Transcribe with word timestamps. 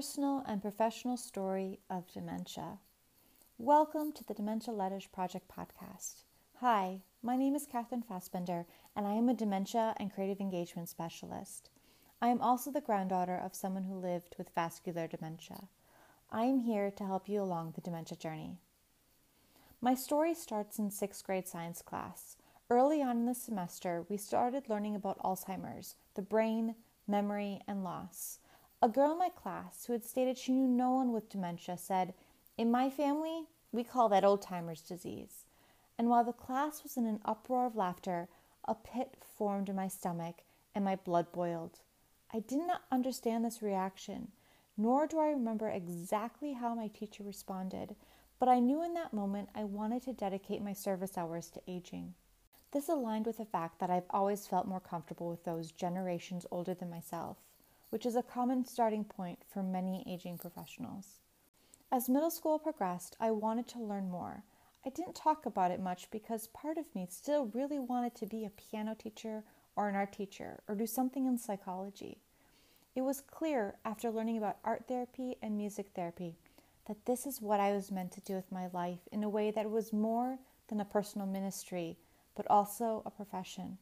personal 0.00 0.42
and 0.46 0.62
professional 0.62 1.14
story 1.18 1.78
of 1.90 2.10
dementia. 2.10 2.78
Welcome 3.58 4.12
to 4.12 4.24
the 4.24 4.32
Dementia 4.32 4.72
Letters 4.72 5.06
Project 5.06 5.46
podcast. 5.54 6.22
Hi, 6.60 7.02
my 7.22 7.36
name 7.36 7.54
is 7.54 7.66
Catherine 7.66 8.00
Fassbender, 8.00 8.64
and 8.96 9.06
I 9.06 9.12
am 9.12 9.28
a 9.28 9.34
dementia 9.34 9.92
and 9.98 10.10
creative 10.10 10.40
engagement 10.40 10.88
specialist. 10.88 11.68
I 12.18 12.28
am 12.28 12.40
also 12.40 12.70
the 12.70 12.80
granddaughter 12.80 13.36
of 13.36 13.54
someone 13.54 13.82
who 13.82 13.94
lived 13.94 14.36
with 14.38 14.54
vascular 14.54 15.06
dementia. 15.06 15.68
I 16.32 16.44
am 16.44 16.60
here 16.60 16.90
to 16.92 17.04
help 17.04 17.28
you 17.28 17.42
along 17.42 17.72
the 17.74 17.82
dementia 17.82 18.16
journey. 18.16 18.56
My 19.82 19.94
story 19.94 20.32
starts 20.32 20.78
in 20.78 20.90
sixth 20.90 21.26
grade 21.26 21.46
science 21.46 21.82
class. 21.82 22.38
Early 22.70 23.02
on 23.02 23.18
in 23.18 23.26
the 23.26 23.34
semester, 23.34 24.06
we 24.08 24.16
started 24.16 24.70
learning 24.70 24.94
about 24.94 25.18
Alzheimer's, 25.18 25.96
the 26.14 26.22
brain, 26.22 26.76
memory, 27.06 27.60
and 27.68 27.84
loss. 27.84 28.38
A 28.82 28.88
girl 28.88 29.12
in 29.12 29.18
my 29.18 29.28
class 29.28 29.84
who 29.84 29.92
had 29.92 30.04
stated 30.04 30.38
she 30.38 30.52
knew 30.52 30.66
no 30.66 30.92
one 30.92 31.12
with 31.12 31.28
dementia 31.28 31.76
said, 31.76 32.14
In 32.56 32.70
my 32.70 32.88
family, 32.88 33.46
we 33.72 33.84
call 33.84 34.08
that 34.08 34.24
old 34.24 34.40
timer's 34.40 34.80
disease. 34.80 35.44
And 35.98 36.08
while 36.08 36.24
the 36.24 36.32
class 36.32 36.82
was 36.82 36.96
in 36.96 37.04
an 37.04 37.20
uproar 37.26 37.66
of 37.66 37.76
laughter, 37.76 38.28
a 38.64 38.74
pit 38.74 39.18
formed 39.36 39.68
in 39.68 39.76
my 39.76 39.88
stomach 39.88 40.36
and 40.74 40.82
my 40.82 40.96
blood 40.96 41.30
boiled. 41.30 41.80
I 42.32 42.40
did 42.40 42.66
not 42.66 42.82
understand 42.90 43.44
this 43.44 43.60
reaction, 43.60 44.32
nor 44.78 45.06
do 45.06 45.18
I 45.18 45.26
remember 45.26 45.68
exactly 45.68 46.54
how 46.54 46.74
my 46.74 46.88
teacher 46.88 47.22
responded, 47.22 47.96
but 48.38 48.48
I 48.48 48.60
knew 48.60 48.82
in 48.82 48.94
that 48.94 49.12
moment 49.12 49.50
I 49.54 49.64
wanted 49.64 50.04
to 50.04 50.14
dedicate 50.14 50.62
my 50.62 50.72
service 50.72 51.18
hours 51.18 51.50
to 51.50 51.60
aging. 51.68 52.14
This 52.72 52.88
aligned 52.88 53.26
with 53.26 53.36
the 53.36 53.44
fact 53.44 53.78
that 53.80 53.90
I've 53.90 54.08
always 54.08 54.46
felt 54.46 54.66
more 54.66 54.80
comfortable 54.80 55.28
with 55.28 55.44
those 55.44 55.70
generations 55.70 56.46
older 56.50 56.72
than 56.72 56.88
myself, 56.88 57.36
which 57.90 58.06
is 58.06 58.16
a 58.16 58.22
common 58.22 58.64
starting 58.64 59.04
point 59.04 59.40
for 59.52 59.62
many 59.62 60.04
aging 60.08 60.38
professionals. 60.38 61.20
As 61.92 62.08
middle 62.08 62.30
school 62.30 62.58
progressed, 62.58 63.16
I 63.20 63.32
wanted 63.32 63.68
to 63.68 63.82
learn 63.82 64.10
more. 64.10 64.44
I 64.86 64.90
didn't 64.90 65.14
talk 65.14 65.44
about 65.44 65.70
it 65.70 65.80
much 65.80 66.10
because 66.10 66.46
part 66.48 66.78
of 66.78 66.94
me 66.94 67.06
still 67.10 67.50
really 67.52 67.78
wanted 67.78 68.14
to 68.16 68.26
be 68.26 68.44
a 68.44 68.50
piano 68.50 68.94
teacher 68.94 69.42
or 69.76 69.88
an 69.88 69.96
art 69.96 70.12
teacher 70.12 70.60
or 70.68 70.74
do 70.74 70.86
something 70.86 71.26
in 71.26 71.36
psychology. 71.36 72.18
It 72.94 73.02
was 73.02 73.20
clear 73.20 73.76
after 73.84 74.10
learning 74.10 74.38
about 74.38 74.58
art 74.64 74.84
therapy 74.88 75.36
and 75.42 75.56
music 75.56 75.90
therapy 75.94 76.36
that 76.86 77.06
this 77.06 77.26
is 77.26 77.40
what 77.40 77.60
I 77.60 77.72
was 77.72 77.90
meant 77.90 78.12
to 78.12 78.20
do 78.20 78.34
with 78.34 78.50
my 78.50 78.68
life 78.72 79.00
in 79.12 79.22
a 79.22 79.28
way 79.28 79.50
that 79.50 79.70
was 79.70 79.92
more 79.92 80.38
than 80.68 80.80
a 80.80 80.84
personal 80.84 81.26
ministry 81.26 81.98
but 82.34 82.46
also 82.48 83.02
a 83.04 83.10
profession. 83.10 83.78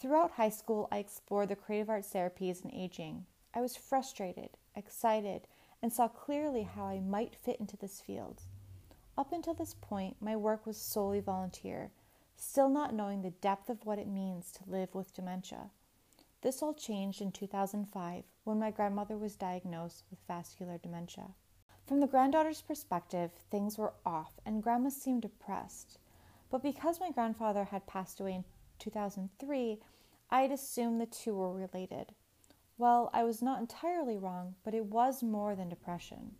Throughout 0.00 0.30
high 0.30 0.48
school, 0.48 0.88
I 0.90 0.96
explored 0.96 1.50
the 1.50 1.56
creative 1.56 1.90
arts 1.90 2.10
therapies 2.10 2.64
in 2.64 2.72
aging. 2.72 3.26
I 3.52 3.60
was 3.60 3.76
frustrated, 3.76 4.48
excited, 4.74 5.46
and 5.82 5.92
saw 5.92 6.08
clearly 6.08 6.62
how 6.62 6.86
I 6.86 7.00
might 7.00 7.36
fit 7.36 7.60
into 7.60 7.76
this 7.76 8.00
field. 8.00 8.40
Up 9.18 9.30
until 9.30 9.52
this 9.52 9.74
point, 9.78 10.16
my 10.18 10.36
work 10.36 10.64
was 10.64 10.78
solely 10.78 11.20
volunteer, 11.20 11.90
still 12.34 12.70
not 12.70 12.94
knowing 12.94 13.20
the 13.20 13.28
depth 13.28 13.68
of 13.68 13.84
what 13.84 13.98
it 13.98 14.08
means 14.08 14.50
to 14.52 14.70
live 14.70 14.94
with 14.94 15.12
dementia. 15.12 15.68
This 16.40 16.62
all 16.62 16.72
changed 16.72 17.20
in 17.20 17.30
2005 17.30 18.24
when 18.44 18.58
my 18.58 18.70
grandmother 18.70 19.18
was 19.18 19.36
diagnosed 19.36 20.04
with 20.08 20.26
vascular 20.26 20.78
dementia. 20.78 21.34
From 21.86 22.00
the 22.00 22.06
granddaughter's 22.06 22.62
perspective, 22.62 23.32
things 23.50 23.76
were 23.76 23.92
off 24.06 24.40
and 24.46 24.62
grandma 24.62 24.88
seemed 24.88 25.20
depressed. 25.20 25.98
But 26.50 26.62
because 26.62 27.00
my 27.00 27.10
grandfather 27.10 27.64
had 27.64 27.86
passed 27.86 28.18
away 28.18 28.36
in 28.36 28.44
2003, 28.80 29.78
I 30.30 30.42
had 30.42 30.50
assumed 30.50 31.00
the 31.00 31.06
two 31.06 31.34
were 31.34 31.52
related. 31.52 32.14
Well, 32.78 33.10
I 33.12 33.24
was 33.24 33.42
not 33.42 33.60
entirely 33.60 34.16
wrong, 34.16 34.54
but 34.64 34.74
it 34.74 34.86
was 34.86 35.22
more 35.22 35.54
than 35.54 35.68
depression. 35.68 36.36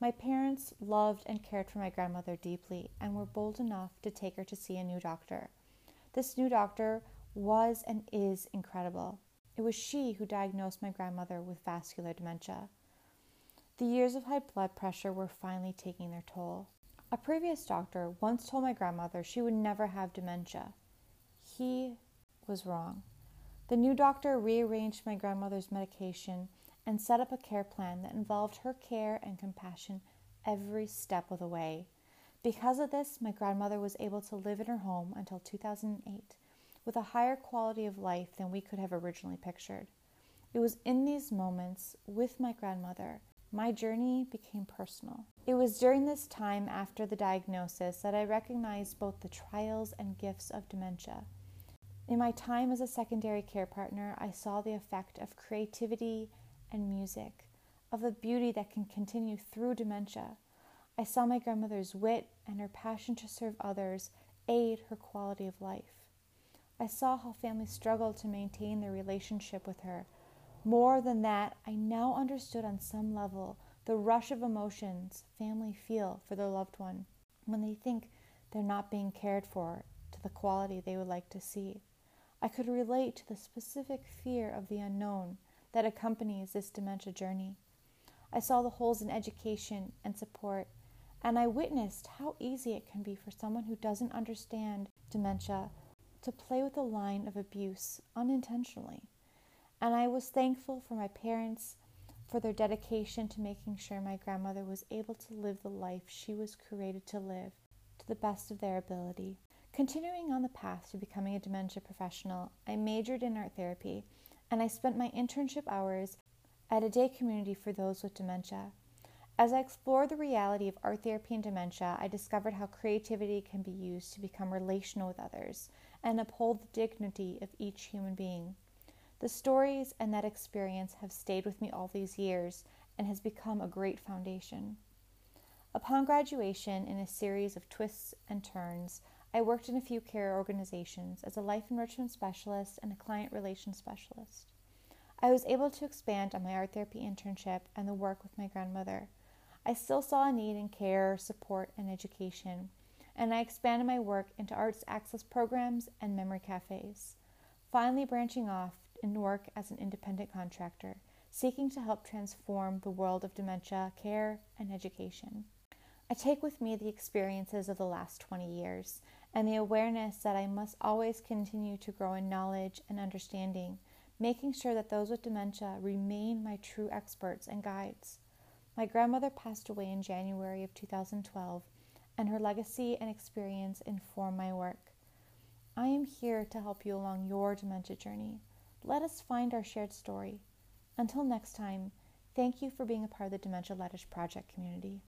My 0.00 0.10
parents 0.10 0.72
loved 0.80 1.22
and 1.26 1.42
cared 1.42 1.70
for 1.70 1.78
my 1.78 1.90
grandmother 1.90 2.36
deeply 2.36 2.90
and 3.00 3.14
were 3.14 3.26
bold 3.26 3.58
enough 3.58 3.92
to 4.02 4.10
take 4.10 4.36
her 4.36 4.44
to 4.44 4.56
see 4.56 4.76
a 4.76 4.84
new 4.84 5.00
doctor. 5.00 5.50
This 6.12 6.36
new 6.36 6.48
doctor 6.48 7.02
was 7.34 7.84
and 7.86 8.08
is 8.12 8.48
incredible. 8.52 9.18
It 9.56 9.62
was 9.62 9.74
she 9.74 10.12
who 10.12 10.26
diagnosed 10.26 10.82
my 10.82 10.90
grandmother 10.90 11.40
with 11.40 11.64
vascular 11.64 12.12
dementia. 12.12 12.68
The 13.78 13.86
years 13.86 14.14
of 14.14 14.24
high 14.24 14.40
blood 14.40 14.74
pressure 14.74 15.12
were 15.12 15.28
finally 15.28 15.72
taking 15.72 16.10
their 16.10 16.24
toll. 16.26 16.68
A 17.10 17.16
previous 17.16 17.64
doctor 17.64 18.14
once 18.20 18.48
told 18.48 18.64
my 18.64 18.72
grandmother 18.72 19.22
she 19.22 19.40
would 19.40 19.54
never 19.54 19.86
have 19.86 20.12
dementia. 20.12 20.74
He 21.58 21.96
was 22.46 22.64
wrong. 22.64 23.02
The 23.68 23.76
new 23.76 23.92
doctor 23.92 24.38
rearranged 24.38 25.04
my 25.04 25.16
grandmother's 25.16 25.72
medication 25.72 26.48
and 26.86 27.00
set 27.00 27.18
up 27.18 27.32
a 27.32 27.36
care 27.36 27.64
plan 27.64 28.02
that 28.02 28.14
involved 28.14 28.58
her 28.58 28.74
care 28.74 29.18
and 29.24 29.40
compassion 29.40 30.00
every 30.46 30.86
step 30.86 31.32
of 31.32 31.40
the 31.40 31.48
way. 31.48 31.88
Because 32.44 32.78
of 32.78 32.92
this, 32.92 33.18
my 33.20 33.32
grandmother 33.32 33.80
was 33.80 33.96
able 33.98 34.20
to 34.20 34.36
live 34.36 34.60
in 34.60 34.66
her 34.66 34.78
home 34.78 35.12
until 35.16 35.40
2008 35.40 36.36
with 36.84 36.94
a 36.94 37.02
higher 37.02 37.34
quality 37.34 37.86
of 37.86 37.98
life 37.98 38.36
than 38.36 38.52
we 38.52 38.60
could 38.60 38.78
have 38.78 38.92
originally 38.92 39.36
pictured. 39.36 39.88
It 40.54 40.60
was 40.60 40.76
in 40.84 41.04
these 41.04 41.32
moments 41.32 41.96
with 42.06 42.38
my 42.38 42.52
grandmother 42.52 43.20
my 43.50 43.72
journey 43.72 44.26
became 44.30 44.66
personal. 44.66 45.24
It 45.46 45.54
was 45.54 45.78
during 45.78 46.04
this 46.04 46.26
time 46.26 46.68
after 46.68 47.06
the 47.06 47.16
diagnosis 47.16 47.96
that 48.02 48.14
I 48.14 48.24
recognized 48.24 48.98
both 48.98 49.20
the 49.20 49.28
trials 49.28 49.94
and 49.98 50.18
gifts 50.18 50.50
of 50.50 50.68
dementia. 50.68 51.24
In 52.08 52.18
my 52.18 52.30
time 52.30 52.72
as 52.72 52.80
a 52.80 52.86
secondary 52.86 53.42
care 53.42 53.66
partner, 53.66 54.16
I 54.18 54.30
saw 54.30 54.60
the 54.60 54.72
effect 54.72 55.18
of 55.18 55.36
creativity 55.36 56.30
and 56.72 56.88
music, 56.88 57.44
of 57.92 58.00
the 58.00 58.10
beauty 58.10 58.50
that 58.52 58.70
can 58.70 58.86
continue 58.86 59.36
through 59.36 59.74
dementia. 59.74 60.38
I 60.96 61.04
saw 61.04 61.26
my 61.26 61.38
grandmother's 61.38 61.94
wit 61.94 62.28
and 62.46 62.60
her 62.60 62.68
passion 62.68 63.14
to 63.16 63.28
serve 63.28 63.54
others 63.60 64.10
aid 64.48 64.80
her 64.88 64.96
quality 64.96 65.46
of 65.46 65.60
life. 65.60 65.92
I 66.80 66.86
saw 66.86 67.18
how 67.18 67.32
families 67.32 67.70
struggled 67.70 68.16
to 68.18 68.26
maintain 68.26 68.80
their 68.80 68.92
relationship 68.92 69.66
with 69.66 69.80
her 69.80 70.06
more 70.64 71.00
than 71.00 71.22
that, 71.22 71.56
I 71.66 71.74
now 71.74 72.14
understood 72.14 72.64
on 72.64 72.80
some 72.80 73.14
level 73.14 73.56
the 73.84 73.96
rush 73.96 74.30
of 74.30 74.42
emotions 74.42 75.24
family 75.38 75.72
feel 75.72 76.20
for 76.28 76.34
their 76.34 76.48
loved 76.48 76.78
one 76.78 77.06
when 77.46 77.62
they 77.62 77.74
think 77.74 78.10
they're 78.50 78.62
not 78.62 78.90
being 78.90 79.12
cared 79.12 79.46
for 79.46 79.84
to 80.12 80.22
the 80.22 80.28
quality 80.28 80.80
they 80.80 80.96
would 80.96 81.06
like 81.06 81.30
to 81.30 81.40
see. 81.40 81.80
I 82.40 82.48
could 82.48 82.68
relate 82.68 83.16
to 83.16 83.28
the 83.28 83.36
specific 83.36 84.04
fear 84.06 84.50
of 84.50 84.68
the 84.68 84.78
unknown 84.78 85.38
that 85.72 85.84
accompanies 85.84 86.52
this 86.52 86.70
dementia 86.70 87.12
journey. 87.12 87.56
I 88.32 88.40
saw 88.40 88.62
the 88.62 88.70
holes 88.70 89.02
in 89.02 89.10
education 89.10 89.92
and 90.04 90.16
support, 90.16 90.68
and 91.22 91.38
I 91.38 91.46
witnessed 91.46 92.06
how 92.18 92.36
easy 92.38 92.74
it 92.74 92.90
can 92.90 93.02
be 93.02 93.14
for 93.14 93.30
someone 93.30 93.64
who 93.64 93.76
doesn't 93.76 94.12
understand 94.12 94.88
dementia 95.10 95.70
to 96.22 96.32
play 96.32 96.62
with 96.62 96.74
the 96.74 96.82
line 96.82 97.26
of 97.26 97.36
abuse 97.36 98.00
unintentionally. 98.14 99.02
And 99.80 99.94
I 99.94 100.06
was 100.06 100.28
thankful 100.28 100.82
for 100.86 100.94
my 100.94 101.08
parents 101.08 101.76
for 102.30 102.40
their 102.40 102.52
dedication 102.52 103.28
to 103.28 103.40
making 103.40 103.76
sure 103.76 104.00
my 104.00 104.16
grandmother 104.16 104.64
was 104.64 104.84
able 104.90 105.14
to 105.14 105.34
live 105.34 105.62
the 105.62 105.70
life 105.70 106.02
she 106.06 106.34
was 106.34 106.56
created 106.56 107.06
to 107.06 107.18
live 107.18 107.52
to 107.98 108.06
the 108.06 108.14
best 108.14 108.50
of 108.50 108.60
their 108.60 108.76
ability. 108.76 109.38
Continuing 109.78 110.32
on 110.32 110.42
the 110.42 110.48
path 110.48 110.90
to 110.90 110.96
becoming 110.96 111.36
a 111.36 111.38
dementia 111.38 111.80
professional, 111.80 112.50
I 112.66 112.74
majored 112.74 113.22
in 113.22 113.36
art 113.36 113.52
therapy 113.54 114.04
and 114.50 114.60
I 114.60 114.66
spent 114.66 114.98
my 114.98 115.08
internship 115.16 115.62
hours 115.68 116.16
at 116.68 116.82
a 116.82 116.88
day 116.88 117.08
community 117.08 117.54
for 117.54 117.72
those 117.72 118.02
with 118.02 118.12
dementia. 118.12 118.72
As 119.38 119.52
I 119.52 119.60
explored 119.60 120.08
the 120.08 120.16
reality 120.16 120.66
of 120.66 120.76
art 120.82 121.04
therapy 121.04 121.36
and 121.36 121.44
dementia, 121.44 121.96
I 122.00 122.08
discovered 122.08 122.54
how 122.54 122.66
creativity 122.66 123.40
can 123.40 123.62
be 123.62 123.70
used 123.70 124.12
to 124.14 124.20
become 124.20 124.52
relational 124.52 125.06
with 125.06 125.20
others 125.20 125.70
and 126.02 126.18
uphold 126.18 126.60
the 126.60 126.66
dignity 126.72 127.38
of 127.40 127.50
each 127.60 127.84
human 127.84 128.16
being. 128.16 128.56
The 129.20 129.28
stories 129.28 129.94
and 130.00 130.12
that 130.12 130.24
experience 130.24 130.94
have 130.94 131.12
stayed 131.12 131.44
with 131.44 131.60
me 131.60 131.70
all 131.70 131.86
these 131.86 132.18
years 132.18 132.64
and 132.98 133.06
has 133.06 133.20
become 133.20 133.60
a 133.60 133.68
great 133.68 134.00
foundation. 134.00 134.76
Upon 135.72 136.04
graduation, 136.04 136.84
in 136.88 136.98
a 136.98 137.06
series 137.06 137.54
of 137.54 137.68
twists 137.68 138.12
and 138.28 138.42
turns, 138.42 139.02
I 139.34 139.42
worked 139.42 139.68
in 139.68 139.76
a 139.76 139.80
few 139.80 140.00
care 140.00 140.36
organizations 140.36 141.22
as 141.22 141.36
a 141.36 141.42
life 141.42 141.64
enrichment 141.70 142.10
specialist 142.10 142.78
and 142.82 142.92
a 142.92 142.96
client 142.96 143.30
relations 143.30 143.76
specialist. 143.76 144.46
I 145.20 145.30
was 145.30 145.44
able 145.46 145.70
to 145.70 145.84
expand 145.84 146.34
on 146.34 146.44
my 146.44 146.54
art 146.54 146.72
therapy 146.72 147.00
internship 147.00 147.62
and 147.76 147.86
the 147.86 147.94
work 147.94 148.22
with 148.22 148.38
my 148.38 148.46
grandmother. 148.46 149.08
I 149.66 149.74
still 149.74 150.00
saw 150.00 150.28
a 150.28 150.32
need 150.32 150.56
in 150.56 150.70
care, 150.70 151.18
support, 151.18 151.72
and 151.76 151.90
education, 151.90 152.70
and 153.14 153.34
I 153.34 153.40
expanded 153.40 153.86
my 153.86 153.98
work 153.98 154.28
into 154.38 154.54
arts 154.54 154.84
access 154.88 155.22
programs 155.22 155.88
and 156.00 156.16
memory 156.16 156.40
cafes, 156.40 157.16
finally 157.70 158.06
branching 158.06 158.48
off 158.48 158.74
in 159.02 159.12
work 159.14 159.48
as 159.54 159.70
an 159.70 159.78
independent 159.78 160.32
contractor, 160.32 160.96
seeking 161.30 161.68
to 161.70 161.80
help 161.80 162.06
transform 162.06 162.80
the 162.80 162.90
world 162.90 163.24
of 163.24 163.34
dementia 163.34 163.92
care 164.00 164.40
and 164.58 164.72
education. 164.72 165.44
I 166.10 166.14
take 166.14 166.42
with 166.42 166.60
me 166.60 166.74
the 166.74 166.88
experiences 166.88 167.68
of 167.68 167.76
the 167.76 167.84
last 167.84 168.20
20 168.22 168.50
years 168.50 169.02
and 169.34 169.46
the 169.46 169.56
awareness 169.56 170.16
that 170.18 170.36
I 170.36 170.46
must 170.46 170.76
always 170.80 171.20
continue 171.20 171.76
to 171.78 171.92
grow 171.92 172.14
in 172.14 172.28
knowledge 172.28 172.80
and 172.88 172.98
understanding 172.98 173.78
making 174.20 174.52
sure 174.52 174.74
that 174.74 174.90
those 174.90 175.10
with 175.10 175.22
dementia 175.22 175.76
remain 175.80 176.42
my 176.42 176.58
true 176.62 176.88
experts 176.90 177.46
and 177.46 177.62
guides. 177.62 178.18
My 178.76 178.86
grandmother 178.86 179.30
passed 179.30 179.68
away 179.68 179.90
in 179.90 180.02
January 180.02 180.64
of 180.64 180.74
2012, 180.74 181.62
and 182.16 182.28
her 182.28 182.38
legacy 182.38 182.96
and 183.00 183.08
experience 183.08 183.80
inform 183.86 184.36
my 184.36 184.52
work. 184.52 184.92
I 185.76 185.86
am 185.86 186.04
here 186.04 186.44
to 186.50 186.60
help 186.60 186.84
you 186.84 186.96
along 186.96 187.26
your 187.28 187.54
dementia 187.54 187.96
journey. 187.96 188.40
Let 188.84 189.02
us 189.02 189.20
find 189.20 189.54
our 189.54 189.64
shared 189.64 189.92
story. 189.92 190.40
Until 190.96 191.22
next 191.22 191.54
time, 191.54 191.92
thank 192.34 192.60
you 192.60 192.70
for 192.70 192.84
being 192.84 193.04
a 193.04 193.08
part 193.08 193.28
of 193.28 193.32
the 193.32 193.38
Dementia 193.38 193.76
Letters 193.76 194.04
Project 194.04 194.52
community. 194.52 195.00